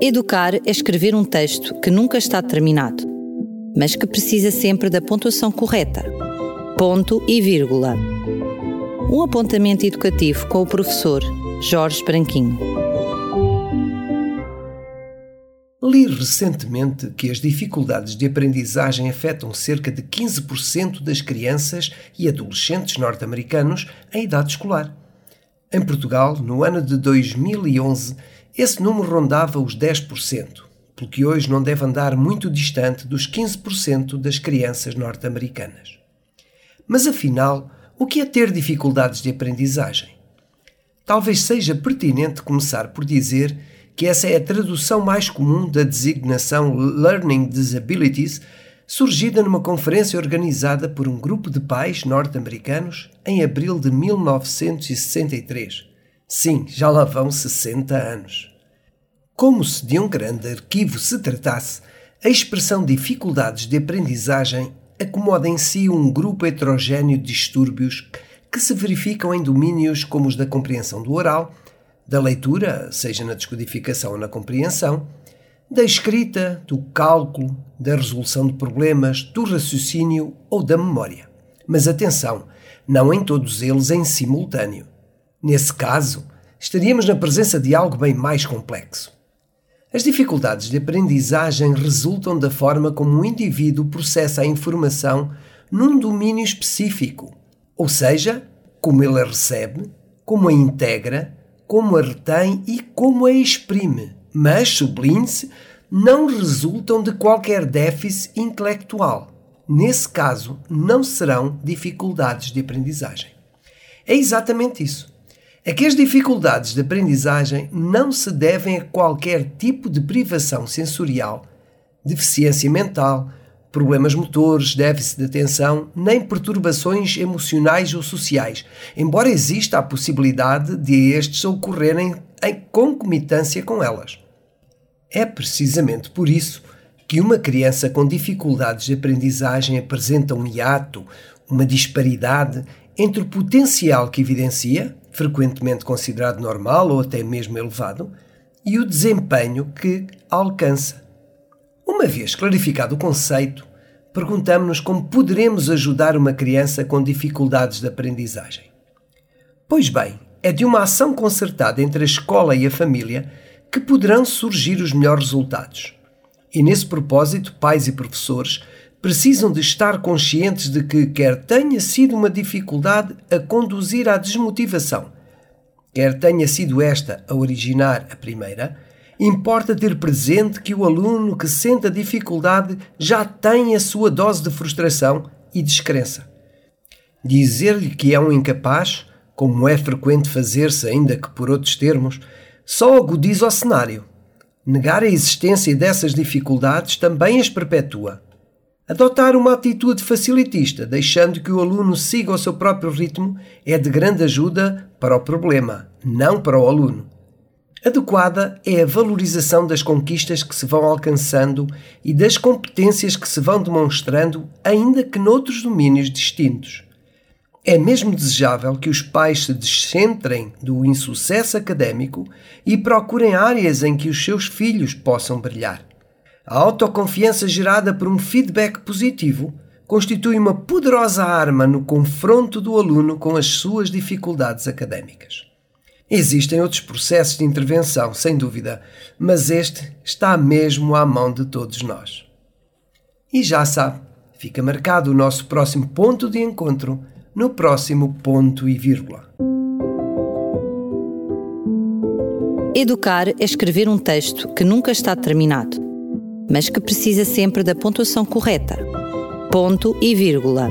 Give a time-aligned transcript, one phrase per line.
[0.00, 3.02] Educar é escrever um texto que nunca está terminado,
[3.74, 6.04] mas que precisa sempre da pontuação correta.
[6.76, 7.94] Ponto e vírgula.
[9.10, 11.22] Um apontamento educativo com o professor
[11.62, 12.58] Jorge Branquinho.
[15.82, 22.98] Li recentemente que as dificuldades de aprendizagem afetam cerca de 15% das crianças e adolescentes
[22.98, 24.94] norte-americanos em idade escolar.
[25.72, 28.16] Em Portugal, no ano de 2011,
[28.56, 30.62] esse número rondava os 10%,
[30.96, 35.98] pelo que hoje não deve andar muito distante dos 15% das crianças norte-americanas.
[36.88, 40.08] Mas afinal, o que é ter dificuldades de aprendizagem?
[41.04, 43.54] Talvez seja pertinente começar por dizer
[43.94, 48.40] que essa é a tradução mais comum da designação Learning Disabilities,
[48.86, 55.85] surgida numa conferência organizada por um grupo de pais norte-americanos em abril de 1963
[56.28, 58.52] Sim, já lá vão 60 anos.
[59.36, 61.82] Como se de um grande arquivo se tratasse,
[62.24, 68.10] a expressão dificuldades de aprendizagem acomoda em si um grupo heterogêneo de distúrbios
[68.50, 71.54] que se verificam em domínios como os da compreensão do oral,
[72.08, 75.06] da leitura, seja na descodificação ou na compreensão,
[75.70, 81.30] da escrita, do cálculo, da resolução de problemas, do raciocínio ou da memória.
[81.68, 82.48] Mas atenção,
[82.86, 84.95] não em todos eles em simultâneo.
[85.46, 86.26] Nesse caso,
[86.58, 89.16] estaríamos na presença de algo bem mais complexo.
[89.94, 95.30] As dificuldades de aprendizagem resultam da forma como o indivíduo processa a informação
[95.70, 97.32] num domínio específico,
[97.76, 98.42] ou seja,
[98.80, 99.88] como ele a recebe,
[100.24, 105.48] como a integra, como a retém e como a exprime, mas, sublinhe-se,
[105.88, 109.30] não resultam de qualquer déficit intelectual.
[109.68, 113.30] Nesse caso, não serão dificuldades de aprendizagem.
[114.04, 115.14] É exatamente isso
[115.66, 121.44] é que as dificuldades de aprendizagem não se devem a qualquer tipo de privação sensorial,
[122.04, 123.28] deficiência mental,
[123.72, 128.64] problemas motores, déficit de atenção, nem perturbações emocionais ou sociais,
[128.96, 132.14] embora exista a possibilidade de estes ocorrerem
[132.44, 134.20] em concomitância com elas.
[135.10, 136.62] É precisamente por isso
[137.08, 141.04] que uma criança com dificuldades de aprendizagem apresenta um hiato,
[141.50, 142.64] uma disparidade
[142.96, 148.12] entre o potencial que evidencia, frequentemente considerado normal ou até mesmo elevado,
[148.64, 151.02] e o desempenho que alcança.
[151.86, 153.66] Uma vez clarificado o conceito,
[154.12, 158.64] perguntamos-nos como poderemos ajudar uma criança com dificuldades de aprendizagem.
[159.66, 163.32] Pois bem, é de uma ação concertada entre a escola e a família
[163.72, 165.94] que poderão surgir os melhores resultados.
[166.52, 168.62] E nesse propósito, pais e professores
[169.00, 175.12] precisam de estar conscientes de que, quer tenha sido uma dificuldade a conduzir à desmotivação,
[175.94, 178.76] quer tenha sido esta a originar a primeira,
[179.18, 184.42] importa ter presente que o aluno que sente a dificuldade já tem a sua dose
[184.42, 186.28] de frustração e descrença.
[187.24, 192.20] Dizer-lhe que é um incapaz, como é frequente fazer-se, ainda que por outros termos,
[192.64, 194.04] só agudiza o cenário.
[194.64, 198.22] Negar a existência dessas dificuldades também as perpetua.
[198.88, 203.90] Adotar uma atitude facilitista, deixando que o aluno siga o seu próprio ritmo, é de
[203.90, 207.10] grande ajuda para o problema, não para o aluno.
[207.84, 211.66] Adequada é a valorização das conquistas que se vão alcançando
[212.04, 216.84] e das competências que se vão demonstrando, ainda que noutros domínios distintos.
[217.64, 222.24] É mesmo desejável que os pais se descentrem do insucesso académico
[222.64, 225.84] e procurem áreas em que os seus filhos possam brilhar.
[226.46, 229.52] A autoconfiança gerada por um feedback positivo
[229.84, 235.44] constitui uma poderosa arma no confronto do aluno com as suas dificuldades académicas.
[236.08, 238.80] Existem outros processos de intervenção, sem dúvida,
[239.18, 242.24] mas este está mesmo à mão de todos nós.
[243.32, 244.00] E já sabe,
[244.38, 247.04] fica marcado o nosso próximo ponto de encontro
[247.34, 249.28] no próximo ponto e vírgula.
[252.72, 255.85] Educar é escrever um texto que nunca está terminado
[256.50, 258.78] mas que precisa sempre da pontuação correta.
[259.50, 260.70] Ponto e vírgula.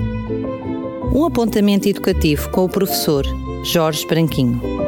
[1.13, 3.25] Um apontamento educativo com o professor
[3.63, 4.84] Jorge Branquinho.